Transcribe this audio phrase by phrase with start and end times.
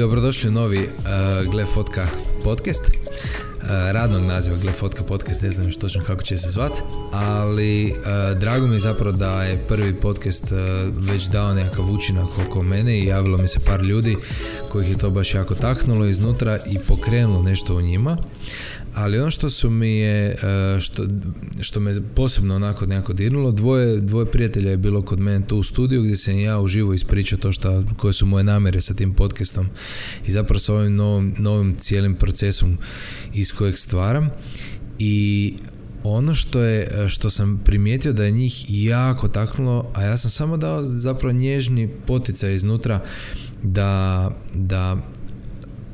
[0.00, 2.06] dobrodošli u novi uh, Gle Fotka
[2.44, 2.82] podcast.
[2.84, 6.72] Uh, radnog naziva Gle Fotka podcast, ne znam još točno kako će se zvat,
[7.12, 10.58] ali uh, drago mi je zapravo da je prvi podcast uh,
[11.10, 14.16] već dao nekakav učinak oko mene i javilo mi se par ljudi
[14.68, 18.16] kojih je to baš jako taknulo iznutra i pokrenulo nešto u njima
[18.94, 20.36] ali ono što su mi je, e,
[20.80, 21.06] što,
[21.60, 25.62] što me posebno onako nekako dirnulo, dvoje, dvoje prijatelja je bilo kod mene tu u
[25.62, 29.68] studiju gdje sam ja uživo ispričao to što, koje su moje namjere sa tim podcastom
[30.26, 32.78] i zapravo sa ovim novim, novim cijelim procesom
[33.34, 34.30] iz kojeg stvaram.
[34.98, 35.54] I
[36.04, 40.56] ono što je što sam primijetio da je njih jako taknulo, a ja sam samo
[40.56, 43.00] dao zapravo nježni poticaj iznutra
[43.62, 44.96] da, da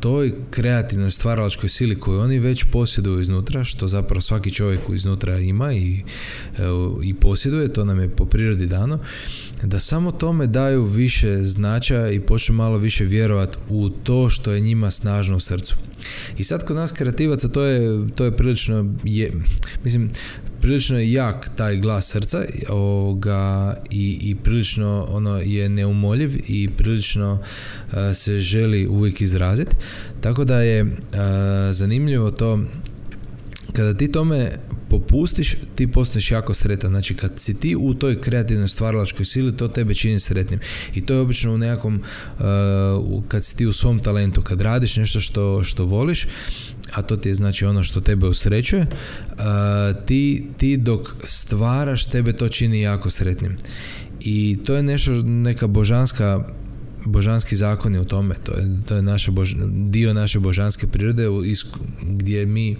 [0.01, 5.73] toj kreativnoj stvaralačkoj sili koju oni već posjeduju iznutra, što zapravo svaki čovjek iznutra ima
[5.73, 6.03] i,
[7.03, 8.99] i posjeduje, to nam je po prirodi dano,
[9.63, 14.61] da samo tome daju više značaja i počnu malo više vjerovati u to što je
[14.61, 15.77] njima snažno u srcu.
[16.39, 19.33] I sad kod nas kreativaca to je, to je prilično, je,
[19.85, 20.11] mislim,
[20.67, 27.39] prilično jak taj glas srca ovoga, i, i prilično ono je neumoljiv i prilično
[28.15, 29.77] se želi uvijek izraziti.
[30.21, 30.97] Tako da je
[31.71, 32.61] zanimljivo to
[33.73, 34.51] kada ti tome
[35.01, 36.91] popustiš, ti postaneš jako sretan.
[36.91, 40.61] Znači, kad si ti u toj kreativnoj stvaralačkoj sili, to tebe čini sretnim.
[40.95, 42.03] I to je obično u nekakvom,
[43.29, 46.27] kad si ti u svom talentu, kad radiš nešto što, što voliš,
[46.93, 48.87] a to ti je znači ono što tebe usrećuje,
[50.07, 53.57] ti, ti dok stvaraš, tebe to čini jako sretnim.
[54.21, 56.49] I to je nešto, neka božanska
[57.07, 59.33] božanski zakoni u tome, to je, to je naša
[59.67, 61.27] dio naše božanske prirode
[62.03, 62.77] gdje mi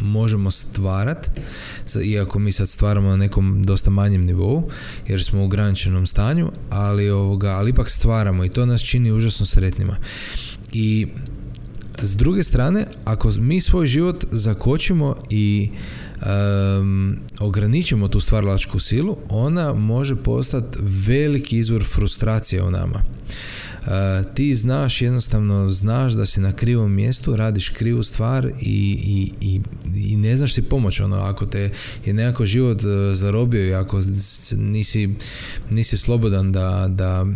[0.00, 1.30] možemo stvarat,
[2.04, 4.70] iako mi sad stvaramo na nekom dosta manjem nivou,
[5.08, 9.46] jer smo u ograničenom stanju, ali, ovoga, ali ipak stvaramo i to nas čini užasno
[9.46, 9.96] sretnima.
[10.72, 11.06] I
[12.02, 15.70] s druge strane, ako mi svoj život zakočimo i
[16.26, 23.02] um, ograničimo tu stvaralačku silu, ona može postati veliki izvor frustracije u nama.
[23.86, 29.32] Uh, ti znaš, jednostavno znaš da si na krivom mjestu, radiš krivu stvar i, i,
[29.40, 29.60] i,
[29.94, 31.00] i ne znaš si pomoć.
[31.00, 31.70] Ono, ako te
[32.04, 34.00] je nekako život uh, zarobio i ako
[34.56, 35.14] nisi,
[35.70, 37.26] nisi slobodan da, da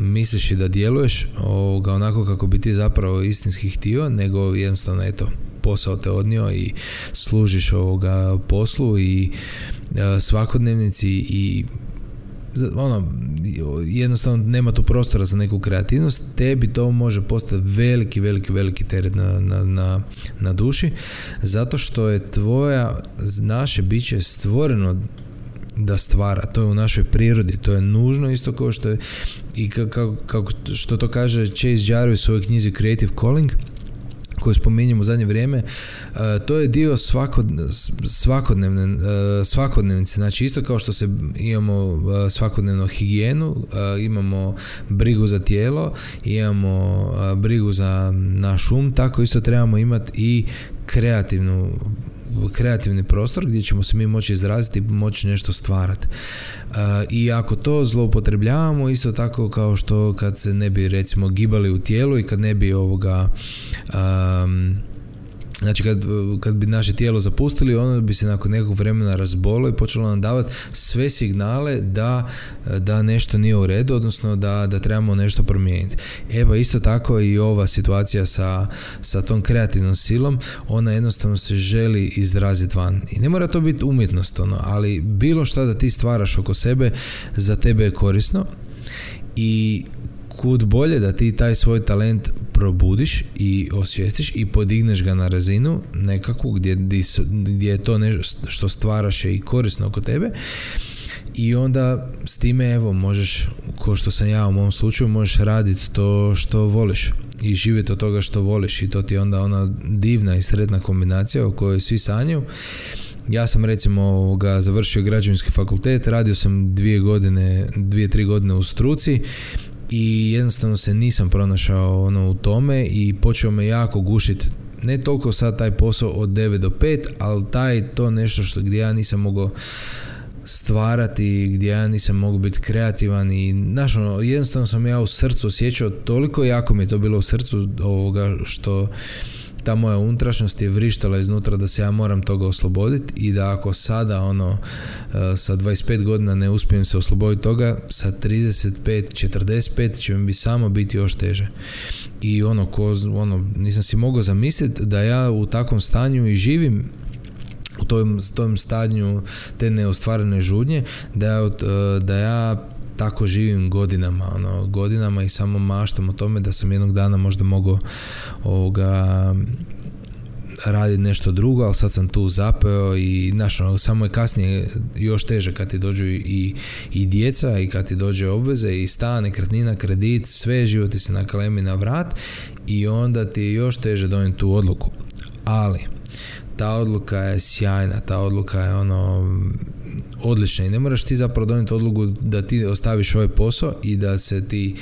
[0.00, 5.28] misliš i da djeluješ ovoga, onako kako bi ti zapravo istinski htio, nego jednostavno eto,
[5.62, 6.72] posao te odnio i
[7.12, 9.30] služiš ovoga poslu i
[10.20, 11.64] svakodnevnici i
[12.76, 13.08] ono,
[13.84, 19.14] jednostavno nema tu prostora za neku kreativnost, tebi to može postati veliki, veliki, veliki teret
[19.14, 20.02] na, na, na,
[20.40, 20.90] na duši,
[21.42, 23.00] zato što je tvoja,
[23.40, 25.02] naše biće stvoreno
[25.76, 28.98] da stvara, to je u našoj prirodi, to je nužno isto kao što je
[29.56, 33.52] i kako, kako što to kaže Chase Jarvis u svojoj knjizi Creative Calling,
[34.42, 35.64] koju spominjem u zadnje vrijeme, e,
[36.46, 36.96] to je dio
[38.04, 38.84] svakodnevne,
[39.40, 40.14] e, svakodnevnice.
[40.14, 43.66] Znači isto kao što se imamo e, svakodnevno higijenu,
[44.00, 44.54] imamo
[44.88, 45.94] brigu za tijelo,
[46.24, 47.04] imamo
[47.36, 50.44] brigu za naš um, tako isto trebamo imati i
[50.86, 51.70] kreativnu
[52.52, 56.06] kreativni prostor gdje ćemo se mi moći izraziti i moći nešto stvarati.
[56.70, 56.76] Uh,
[57.10, 61.78] I ako to zloupotrebljavamo, isto tako kao što kad se ne bi recimo gibali u
[61.78, 63.28] tijelu i kad ne bi ovoga
[63.94, 64.76] um,
[65.62, 66.04] Znači kad,
[66.40, 70.20] kad bi naše tijelo zapustili, ono bi se nakon nekog vremena razbolo i počelo nam
[70.20, 72.30] davati sve signale da,
[72.78, 75.96] da nešto nije u redu, odnosno da, da trebamo nešto promijeniti.
[76.32, 78.66] Evo isto tako i ova situacija sa,
[79.00, 83.02] sa tom kreativnom silom, ona jednostavno se želi izraziti van.
[83.10, 86.90] I ne mora to biti umjetnost, ono, ali bilo šta da ti stvaraš oko sebe,
[87.36, 88.46] za tebe je korisno
[89.36, 89.84] i
[90.42, 95.80] kud bolje da ti taj svoj talent probudiš i osvijestiš i podigneš ga na razinu
[95.94, 96.76] nekakvu gdje,
[97.30, 100.30] gdje je to nešto što stvaraš je i korisno oko tebe.
[101.34, 105.90] I onda s time evo možeš, ko što sam ja u mom slučaju, možeš raditi
[105.92, 107.10] to što voliš
[107.42, 110.80] i živjeti od toga što voliš i to ti je onda ona divna i sretna
[110.80, 112.42] kombinacija o kojoj svi sanjaju.
[113.28, 118.62] Ja sam recimo ga završio građevinski fakultet, radio sam dvije godine, dvije, tri godine u
[118.62, 119.20] struci
[119.92, 124.46] i jednostavno se nisam pronašao ono u tome i počeo me jako gušiti
[124.82, 128.78] ne toliko sad taj posao od 9 do 5, ali taj to nešto što gdje
[128.78, 129.50] ja nisam mogao
[130.44, 135.46] stvarati, gdje ja nisam mogao biti kreativan i znaš ono, jednostavno sam ja u srcu
[135.46, 138.88] osjećao toliko jako mi je to bilo u srcu ovoga što
[139.64, 143.72] ta moja unutrašnjost je vrištala iznutra da se ja moram toga osloboditi i da ako
[143.72, 144.58] sada ono uh,
[145.36, 150.68] sa 25 godina ne uspijem se osloboditi toga, sa 35, 45 će mi bi samo
[150.68, 151.48] biti još teže.
[152.20, 156.90] I ono, ko, ono nisam si mogao zamisliti da ja u takvom stanju i živim
[157.80, 159.22] u tom, tom stanju
[159.58, 161.50] te neostvarene žudnje, da ja,
[162.00, 166.92] da ja tako živim godinama, ono, godinama i samo maštam o tome da sam jednog
[166.92, 167.78] dana možda mogao
[168.44, 169.34] ovoga
[170.66, 175.24] raditi nešto drugo, ali sad sam tu zapeo i znaš, ono, samo je kasnije još
[175.24, 176.54] teže kad ti dođu i,
[176.92, 181.62] i djeca i kad ti dođe obveze i stan, nekretnina, kredit, sve životi se nakalemi
[181.62, 182.14] na vrat
[182.66, 184.90] i onda ti je još teže donijeti tu odluku.
[185.44, 185.78] Ali,
[186.56, 189.30] ta odluka je sjajna, ta odluka je ono
[190.22, 194.18] odlična i ne moraš ti zapravo donijeti odluku da ti ostaviš ovaj posao i da
[194.18, 194.76] se ti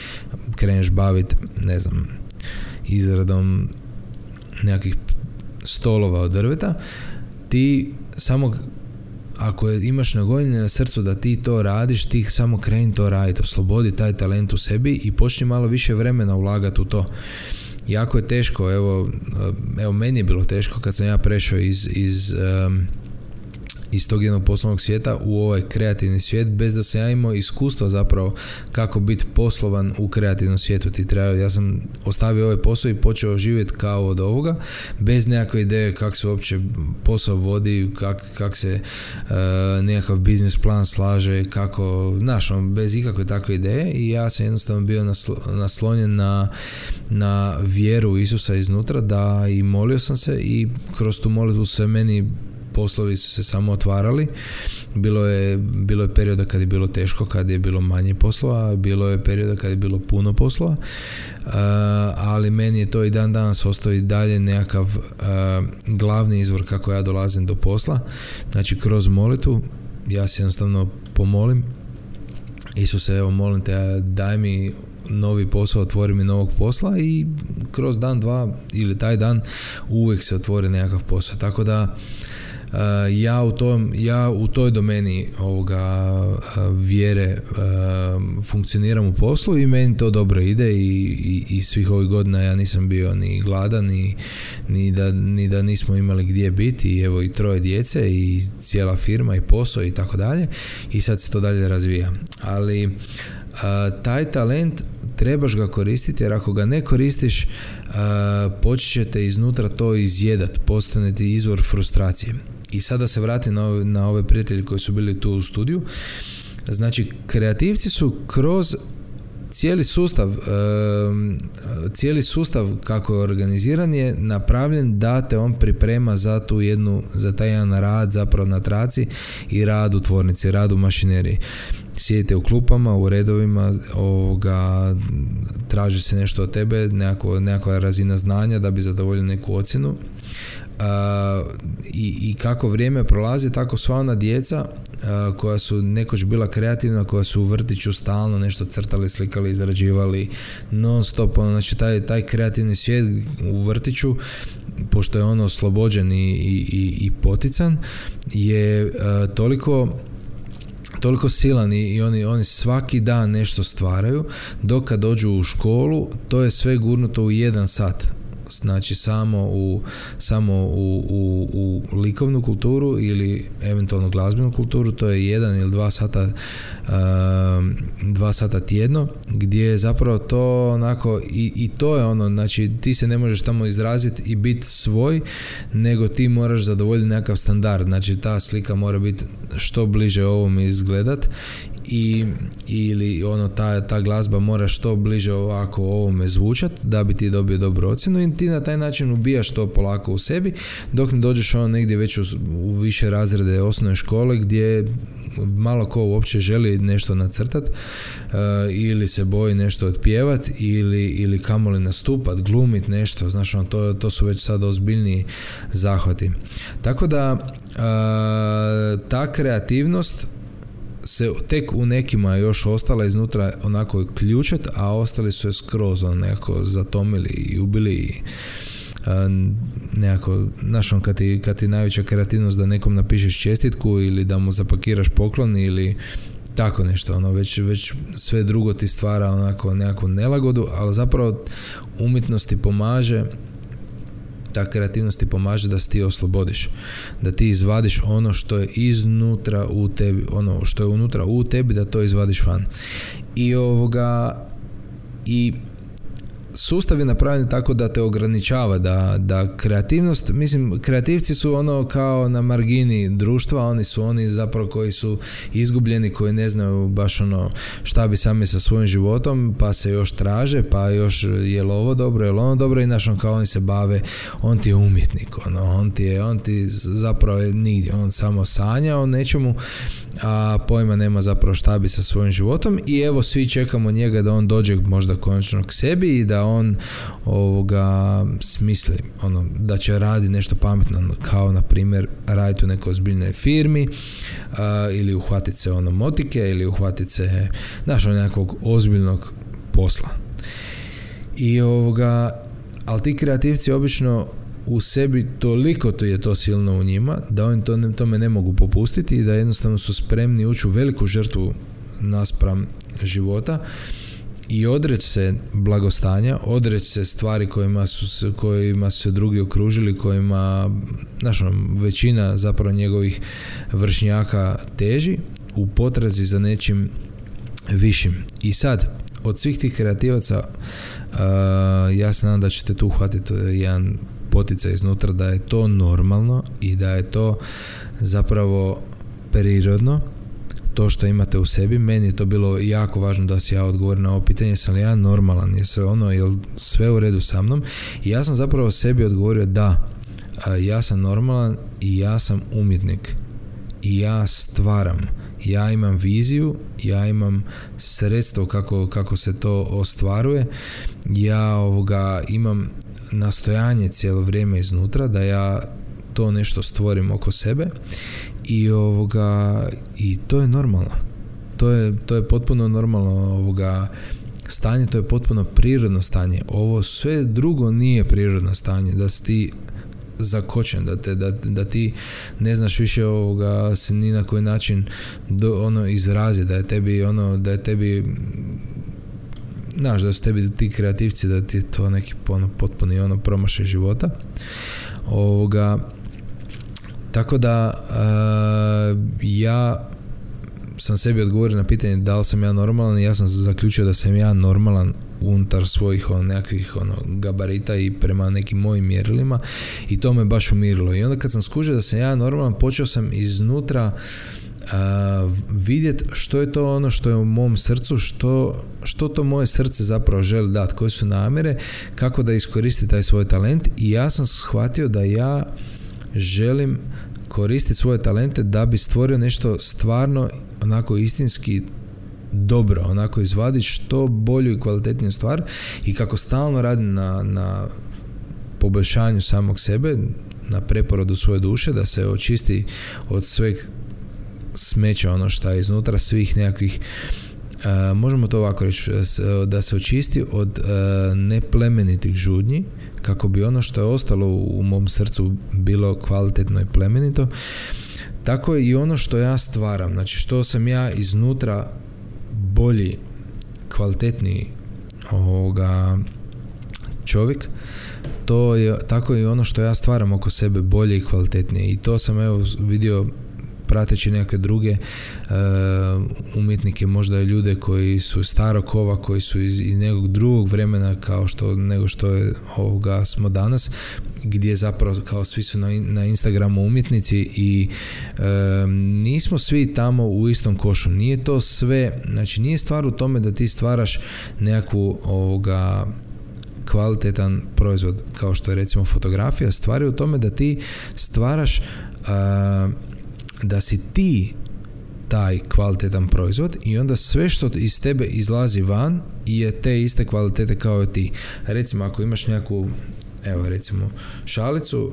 [0.57, 2.09] kreneš baviti, ne znam,
[2.89, 3.69] izradom
[4.63, 4.95] nekakvih
[5.65, 6.81] stolova od drveta,
[7.49, 8.55] ti samo
[9.39, 13.93] ako imaš na na srcu da ti to radiš, ti samo kreni to raditi, oslobodi
[13.93, 17.07] taj talent u sebi i počni malo više vremena ulagati u to.
[17.89, 19.11] Jako je teško, evo,
[19.81, 22.35] evo meni je bilo teško kad sam ja prešao iz, iz
[23.93, 27.89] iz tog jednog poslovnog svijeta u ovaj kreativni svijet bez da sam ja imao iskustva
[27.89, 28.35] zapravo
[28.73, 31.33] kako biti poslovan u kreativnom svijetu ti treba.
[31.33, 34.57] Ja sam ostavio ovaj posao i počeo živjeti kao od ovoga
[34.99, 36.61] bez nekakve ideje kako se uopće
[37.05, 38.81] posao vodi, kak, kak se
[39.23, 39.31] uh,
[39.83, 44.87] nekakav biznis plan slaže, kako, znaš, ono, bez ikakve takve ideje i ja sam jednostavno
[44.87, 45.15] bio
[45.53, 46.49] naslonjen na,
[47.11, 52.31] na vjeru Isusa iznutra da i molio sam se i kroz tu molitvu se meni
[52.81, 54.29] poslovi su se samo otvarali.
[54.95, 59.09] Bilo je, bilo je perioda kad je bilo teško, kad je bilo manje poslova, bilo
[59.09, 61.53] je perioda kad je bilo puno poslova, uh,
[62.17, 66.93] ali meni je to i dan danas ostao i dalje nekakav uh, glavni izvor kako
[66.93, 68.01] ja dolazim do posla.
[68.53, 69.61] Znači kroz molitu
[70.09, 71.65] ja se jednostavno pomolim
[72.77, 74.73] Isuse, evo molim te, daj mi
[75.09, 77.27] novi posao, otvori mi novog posla i
[77.73, 79.41] kroz dan, dva ili taj dan
[79.89, 81.37] uvijek se otvori nekakav posao.
[81.37, 81.97] Tako da
[83.13, 89.67] ja u, tom, ja u toj domeni ovoga uh, vjere uh, funkcioniram u poslu i
[89.67, 93.87] meni to dobro ide i, i, i svih ovih godina ja nisam bio ni gladan
[93.87, 94.17] ni,
[94.69, 96.89] ni, da, ni da nismo imali gdje biti.
[96.89, 100.47] I evo i troje djece i cijela firma i posao i tako dalje.
[100.93, 102.13] I sad se to dalje razvija.
[102.43, 102.91] Ali
[104.03, 104.83] taj talent
[105.17, 107.47] trebaš ga koristiti jer ako ga ne koristiš
[108.63, 112.35] počet ćete iznutra to izjedat postane ti izvor frustracije
[112.71, 115.83] i sada se vratim na ove, na ove prijatelje koji su bili tu u studiju.
[116.69, 118.77] Znači, kreativci su kroz
[119.51, 120.37] cijeli sustav
[121.95, 127.33] cijeli sustav kako je organiziran je napravljen da te on priprema za tu jednu za
[127.33, 129.07] taj jedan rad zapravo na traci
[129.51, 131.39] i rad u tvornici, rad u mašineriji
[131.97, 134.95] sjedite u klupama, u redovima, ovoga,
[135.69, 139.95] traži se nešto od tebe, nekako, nekakva razina znanja da bi zadovoljio neku ocjenu
[141.95, 144.69] i, i kako vrijeme prolazi, tako sva ona djeca
[145.37, 150.29] koja su nekoć bila kreativna, koja su u vrtiću stalno nešto crtali, slikali, izrađivali
[150.71, 153.07] non stop, ono, znači taj, taj kreativni svijet
[153.53, 154.17] u vrtiću
[154.91, 157.79] pošto je ono oslobođen i, i, i potican
[158.33, 158.93] je
[159.35, 159.89] toliko
[161.01, 164.25] toliko silan i oni, oni svaki dan nešto stvaraju
[164.63, 168.20] dok kad dođu u školu to je sve gurnuto u jedan sat
[168.53, 169.83] znači samo u,
[170.19, 171.49] samo u, u,
[171.93, 176.29] u likovnu kulturu ili eventualno glazbenu kulturu, to je jedan ili dva sata
[176.89, 182.71] um, dva sata tjedno, gdje je zapravo to onako i, i to je ono, znači
[182.81, 185.21] ti se ne možeš tamo izraziti i biti svoj,
[185.73, 189.25] nego ti moraš zadovoljiti nekakav standard, znači ta slika mora biti
[189.57, 191.29] što bliže ovom izgledat
[191.91, 192.25] i
[192.67, 197.59] ili ono ta, ta glazba mora što bliže ovako ovome zvučat da bi ti dobio
[197.59, 200.53] dobru ocjenu i ti na taj način ubijaš to polako u sebi
[200.93, 202.23] dok ne dođeš ono negdje već u,
[202.55, 204.95] u više razrede osnovne škole gdje
[205.37, 208.35] malo ko uopće želi nešto nacrtat uh,
[208.71, 214.11] ili se boji nešto otpjevat ili, ili kamoli nastupat, glumit nešto, znaš, ono, to, to
[214.11, 215.25] su već sad ozbiljniji
[215.73, 216.31] zahvati.
[216.83, 220.27] Tako da uh, ta kreativnost
[221.05, 226.19] se tek u nekima još ostala iznutra onako ključet, a ostali su je skroz on
[226.19, 228.15] nekako zatomili i ubili i
[229.93, 234.39] nekako, znaš on kad ti, kad ti najveća kreativnost da nekom napišeš čestitku ili da
[234.39, 235.97] mu zapakiraš poklon ili
[236.55, 241.45] tako nešto, ono, već, već sve drugo ti stvara onako nekakvu nelagodu, ali zapravo
[241.99, 243.25] umjetnost ti pomaže
[244.53, 246.69] ta kreativnost ti pomaže da se ti oslobodiš.
[247.23, 251.75] Da ti izvadiš ono što je iznutra u tebi, ono što je unutra u tebi,
[251.75, 252.67] da to izvadiš van.
[253.37, 254.37] I ovoga,
[255.27, 255.53] i
[256.55, 262.29] sustav je napravljen tako da te ograničava, da, da kreativnost, mislim, kreativci su ono kao
[262.29, 265.19] na margini društva, oni su oni zapravo koji su
[265.53, 267.51] izgubljeni, koji ne znaju baš ono
[267.83, 271.95] šta bi sami sa svojim životom, pa se još traže, pa još je li ovo
[271.95, 274.01] dobro, je li ono dobro i on kao oni se bave,
[274.43, 278.45] on ti je umjetnik, ono, on ti je, on ti zapravo je nigdje, on samo
[278.45, 279.55] sanja o nečemu,
[280.23, 284.33] a pojma nema zapravo šta bi sa svojim životom i evo svi čekamo njega da
[284.33, 286.77] on dođe možda konačno k sebi i da on
[287.25, 293.33] ovoga smisli ono, da će radi nešto pametno kao na primjer raditi u nekoj ozbiljnoj
[293.33, 293.89] firmi
[294.93, 297.49] ili uhvatiti se ono motike ili uhvatiti se
[297.85, 299.33] znaš, ono nekakvog ozbiljnog
[299.73, 300.09] posla.
[301.37, 302.43] I ovoga
[302.87, 304.27] ali ti kreativci obično
[304.67, 308.53] u sebi toliko to je to silno u njima da oni to, tome ne mogu
[308.53, 311.55] popustiti i da jednostavno su spremni ući u veliku žrtvu
[312.01, 312.67] naspram
[313.03, 313.65] života
[314.51, 319.99] i odreći se blagostanja, odreći se stvari kojima su se, kojima su se drugi okružili,
[319.99, 320.71] kojima
[321.21, 323.21] znaš, ono, većina zapravo njegovih
[323.73, 325.19] vršnjaka teži
[325.57, 326.91] u potrazi za nečim
[327.69, 328.25] višim.
[328.43, 328.91] I sad,
[329.25, 331.19] od svih tih kreativaca uh,
[331.97, 333.99] ja se nadam da ćete tu uhvatiti jedan
[334.31, 337.37] potica iznutra da je to normalno i da je to
[338.01, 338.83] zapravo
[339.33, 340.01] prirodno
[340.81, 341.79] to što imate u sebi.
[341.79, 344.81] Meni je to bilo jako važno da si ja odgovorim na ovo pitanje, sam li
[344.81, 346.23] ja normalan, je sve ono, je
[346.57, 347.63] sve u redu sa mnom?
[348.05, 349.89] I ja sam zapravo sebi odgovorio da,
[350.61, 353.17] ja sam normalan i ja sam umjetnik
[353.83, 354.99] i ja stvaram
[355.45, 357.45] ja imam viziju, ja imam
[357.79, 360.47] sredstvo kako, kako se to ostvaruje,
[361.11, 362.71] ja ovoga imam
[363.13, 365.63] nastojanje cijelo vrijeme iznutra da ja
[366.13, 367.71] to nešto stvorim oko sebe
[368.45, 370.91] i ovoga i to je normalno.
[371.57, 373.89] To je, to je potpuno normalno ovoga
[374.49, 376.43] stanje, to je potpuno prirodno stanje.
[376.49, 379.53] Ovo sve drugo nije prirodno stanje, da si ti
[380.19, 381.93] zakočen, da, te, da, da ti
[382.41, 384.85] ne znaš više ovoga se ni na koji način
[385.29, 388.17] do, ono izrazi, da je tebi ono, da je tebi
[389.79, 394.09] znaš da su tebi ti kreativci da ti to neki ono, potpuni ono promašaj života
[395.07, 395.79] ovoga
[397.13, 399.91] tako da uh, ja
[400.79, 403.95] sam sebi odgovorio na pitanje da li sam ja normalan i ja sam zaključio da
[403.95, 409.39] sam ja normalan unutar svojih on, nekakvih ono, gabarita i prema nekim mojim mjerilima
[409.89, 410.95] i to me baš umirilo.
[410.95, 413.93] I onda kad sam skužio da sam ja normalan počeo sam iznutra
[415.51, 419.85] vidjeti što je to ono što je u mom srcu, što, što to moje srce
[419.85, 421.57] zapravo želi dati, koje su namjere,
[421.95, 425.55] kako da iskoristi taj svoj talent i ja sam shvatio da ja
[426.15, 426.79] želim
[427.29, 430.29] koristiti svoje talente da bi stvorio nešto stvarno
[430.63, 431.63] onako istinski
[432.33, 435.43] dobro, onako izvaditi što bolju i kvalitetniju stvar
[435.85, 437.67] i kako stalno radim na, na
[438.59, 439.97] poboljšanju samog sebe,
[440.49, 442.65] na preporodu svoje duše, da se očisti
[443.09, 443.57] od sveg
[444.55, 446.81] smeća ono što je iznutra svih nekakvih
[447.65, 448.91] Uh, možemo to ovako reći,
[449.47, 452.65] da se očisti od uh, neplemenitih žudnji,
[453.03, 457.29] kako bi ono što je ostalo u mom srcu bilo kvalitetno i plemenito,
[458.25, 461.73] tako je i ono što ja stvaram, znači što sam ja iznutra
[462.33, 462.99] bolji,
[463.69, 464.47] kvalitetniji
[465.11, 465.99] ovoga
[467.05, 467.49] čovjek,
[468.25, 471.73] to je tako i ono što ja stvaram oko sebe bolje i kvalitetnije.
[471.73, 473.07] I to sam evo vidio
[473.71, 475.37] prateći neke druge uh,
[476.35, 481.29] umjetnike, možda ljude koji su starog kova, koji su iz, iz nekog drugog vremena kao
[481.29, 483.71] što nego što je ovoga smo danas,
[484.23, 487.69] gdje zapravo kao svi su na, na Instagramu umjetnici i
[488.19, 488.25] uh,
[488.97, 490.91] nismo svi tamo u istom košu.
[490.91, 493.99] Nije to sve, znači nije stvar u tome da ti stvaraš
[494.41, 495.87] nekakvu ovoga
[496.71, 500.61] kvalitetan proizvod kao što je recimo fotografija stvari u tome da ti
[500.97, 502.90] stvaraš uh,
[503.43, 504.35] da si ti
[505.09, 510.55] taj kvalitetan proizvod i onda sve što iz tebe izlazi van je te iste kvalitete
[510.55, 511.13] kao i ti.
[511.47, 512.69] Recimo ako imaš nekakvu
[513.25, 513.91] evo recimo
[514.25, 514.93] šalicu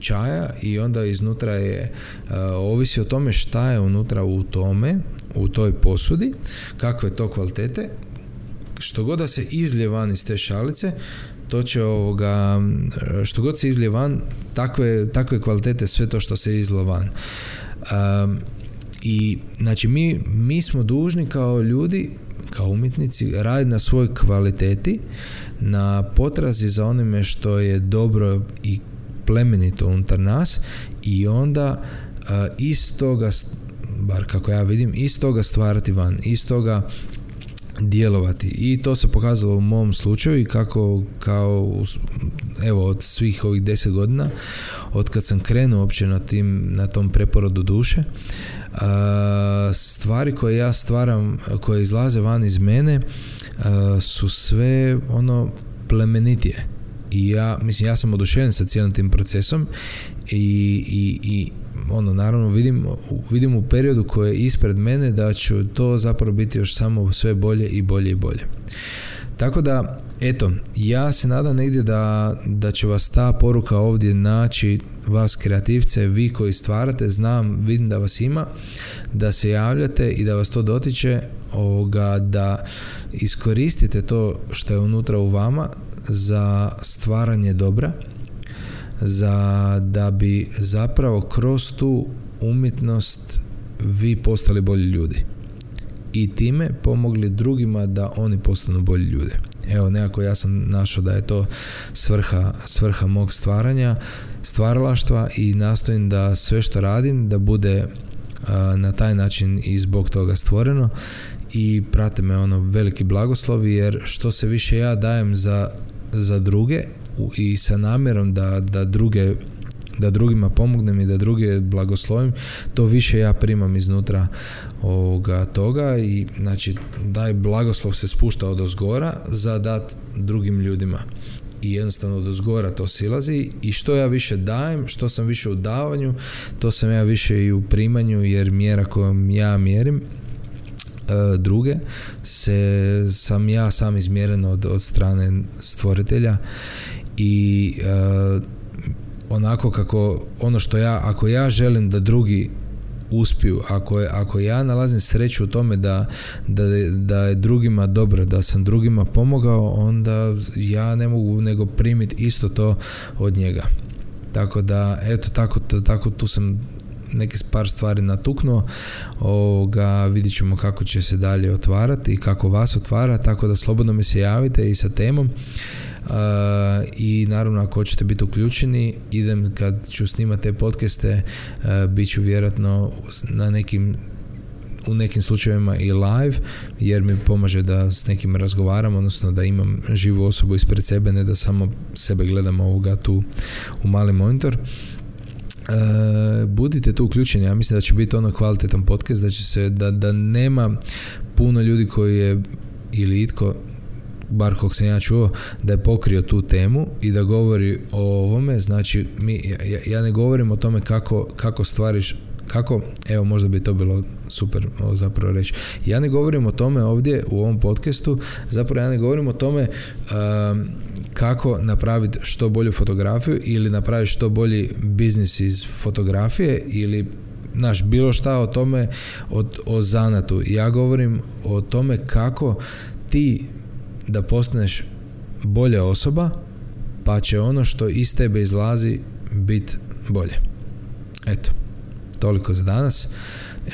[0.00, 4.98] čaja i onda iznutra je uh, ovisi o tome šta je unutra u tome
[5.34, 6.34] u toj posudi
[6.76, 7.90] kakve to kvalitete
[8.78, 10.92] što god da se izlije van iz te šalice
[11.48, 12.60] to će ovoga
[13.24, 14.20] što god se izlije van
[14.54, 17.08] takve, takve kvalitete sve to što se izlo van.
[18.24, 18.38] Um,
[19.02, 22.10] I znači mi, mi smo dužni kao ljudi
[22.50, 25.00] kao umjetnici raditi na svojoj kvaliteti,
[25.60, 28.80] na potrazi za onime što je dobro i
[29.26, 30.60] plemenito unutar nas
[31.02, 31.82] i onda
[32.22, 33.30] uh, iz toga
[33.98, 36.88] bar kako ja vidim, iz toga stvarati van, iz toga
[37.80, 38.48] djelovati.
[38.48, 41.82] I to se pokazalo u mom slučaju i kako kao
[42.64, 44.28] evo od svih ovih deset godina
[44.92, 48.04] od kad sam krenuo uopće na, tim, na tom preporodu duše
[49.72, 53.00] stvari koje ja stvaram koje izlaze van iz mene
[54.00, 55.50] su sve ono
[55.88, 56.66] plemenitije.
[57.10, 59.66] I ja mislim ja sam oduševljen sa cijelim tim procesom
[60.30, 61.50] i, i, i
[61.90, 62.86] ono naravno vidim,
[63.30, 67.34] vidim u periodu koji je ispred mene da će to zapravo biti još samo sve
[67.34, 68.46] bolje i bolje i bolje.
[69.36, 74.80] Tako da, eto, ja se nadam negdje da, da će vas ta poruka ovdje naći,
[75.06, 78.46] vas kreativce, vi koji stvarate, znam, vidim da vas ima,
[79.12, 81.20] da se javljate i da vas to dotiče,
[81.52, 82.64] ovoga, da
[83.12, 85.68] iskoristite to što je unutra u vama
[86.08, 87.92] za stvaranje dobra,
[89.00, 92.06] za da bi zapravo kroz tu
[92.40, 93.40] umjetnost
[93.80, 95.24] vi postali bolji ljudi
[96.12, 99.32] i time pomogli drugima da oni postanu bolji ljudi.
[99.70, 101.46] Evo, nekako ja sam našao da je to
[101.92, 103.96] svrha, svrha mog stvaranja,
[104.42, 107.86] stvaralaštva i nastojim da sve što radim da bude
[108.76, 110.88] na taj način i zbog toga stvoreno
[111.52, 115.70] i prate me ono veliki blagoslovi jer što se više ja dajem za,
[116.12, 116.84] za druge
[117.36, 119.34] i sa namjerom da, da druge
[119.98, 122.32] da drugima pomognem i da druge blagoslovim,
[122.74, 124.26] to više ja primam iznutra
[124.82, 130.98] ovoga toga i znači daj blagoslov se spušta od ozgora za dat drugim ljudima.
[131.62, 135.54] I jednostavno od ozgora to silazi i što ja više dajem, što sam više u
[135.54, 136.14] davanju,
[136.58, 140.02] to sam ja više i u primanju jer mjera kojom ja mjerim e,
[141.38, 141.76] druge
[142.22, 146.36] se sam ja sam izmjeren od, od strane stvoritelja
[147.16, 148.42] i uh,
[149.28, 152.50] onako kako ono što ja ako ja želim da drugi
[153.10, 156.06] uspiju ako, je, ako ja nalazim sreću u tome da,
[156.48, 162.24] da, da je drugima dobro da sam drugima pomogao onda ja ne mogu nego primiti
[162.24, 162.78] isto to
[163.18, 163.62] od njega.
[164.32, 166.68] Tako da eto tako, tako tu sam
[167.12, 168.66] neke par stvari natuknuo.
[169.20, 173.92] Ovoga, vidjet ćemo kako će se dalje otvarati i kako vas otvara tako da slobodno
[173.92, 175.30] mi se javite i sa temom
[176.96, 181.22] i naravno ako hoćete biti uključeni idem kad ću snimati te podcaste
[181.88, 182.92] bit ću vjerojatno
[183.28, 183.96] na nekim
[184.88, 186.36] u nekim slučajevima i live
[186.80, 191.24] jer mi pomaže da s nekim razgovaram odnosno da imam živu osobu ispred sebe ne
[191.24, 193.22] da samo sebe gledam ovoga tu
[193.84, 194.58] u mali monitor.
[196.46, 199.90] Budite tu uključeni ja mislim da će biti ono kvalitetan podcast da će se da,
[199.90, 200.76] da nema
[201.34, 202.42] puno ljudi koji je
[202.92, 203.54] ili itko
[204.30, 205.30] bar kog sam ja čuo,
[205.62, 210.10] da je pokrio tu temu i da govori o ovome, znači mi, ja, ja ne
[210.10, 215.54] govorim o tome kako, kako stvariš kako, evo možda bi to bilo super zapravo reći.
[215.86, 218.18] Ja ne govorim o tome ovdje u ovom podcastu,
[218.50, 220.68] zapravo ja ne govorim o tome um,
[221.14, 227.06] kako napraviti što bolju fotografiju ili napraviti što bolji biznis iz fotografije ili
[227.54, 228.88] naš bilo šta o tome
[229.30, 230.42] o, o zanatu.
[230.46, 232.54] Ja govorim o tome kako
[233.10, 233.44] ti
[234.08, 234.84] da postaneš
[235.42, 236.30] bolja osoba,
[237.04, 239.00] pa će ono što iz tebe izlazi
[239.32, 239.76] biti
[240.08, 240.34] bolje.
[241.26, 241.50] Eto,
[242.18, 243.08] toliko za danas.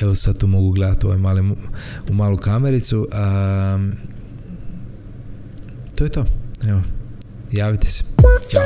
[0.01, 1.55] Evo sad tu mogu gledati ovaj mali,
[2.09, 3.07] u malu kamericu.
[3.75, 3.93] Um,
[5.95, 6.25] to je to.
[6.63, 6.81] Evo,
[7.51, 8.03] javite se.
[8.49, 8.63] Ćao.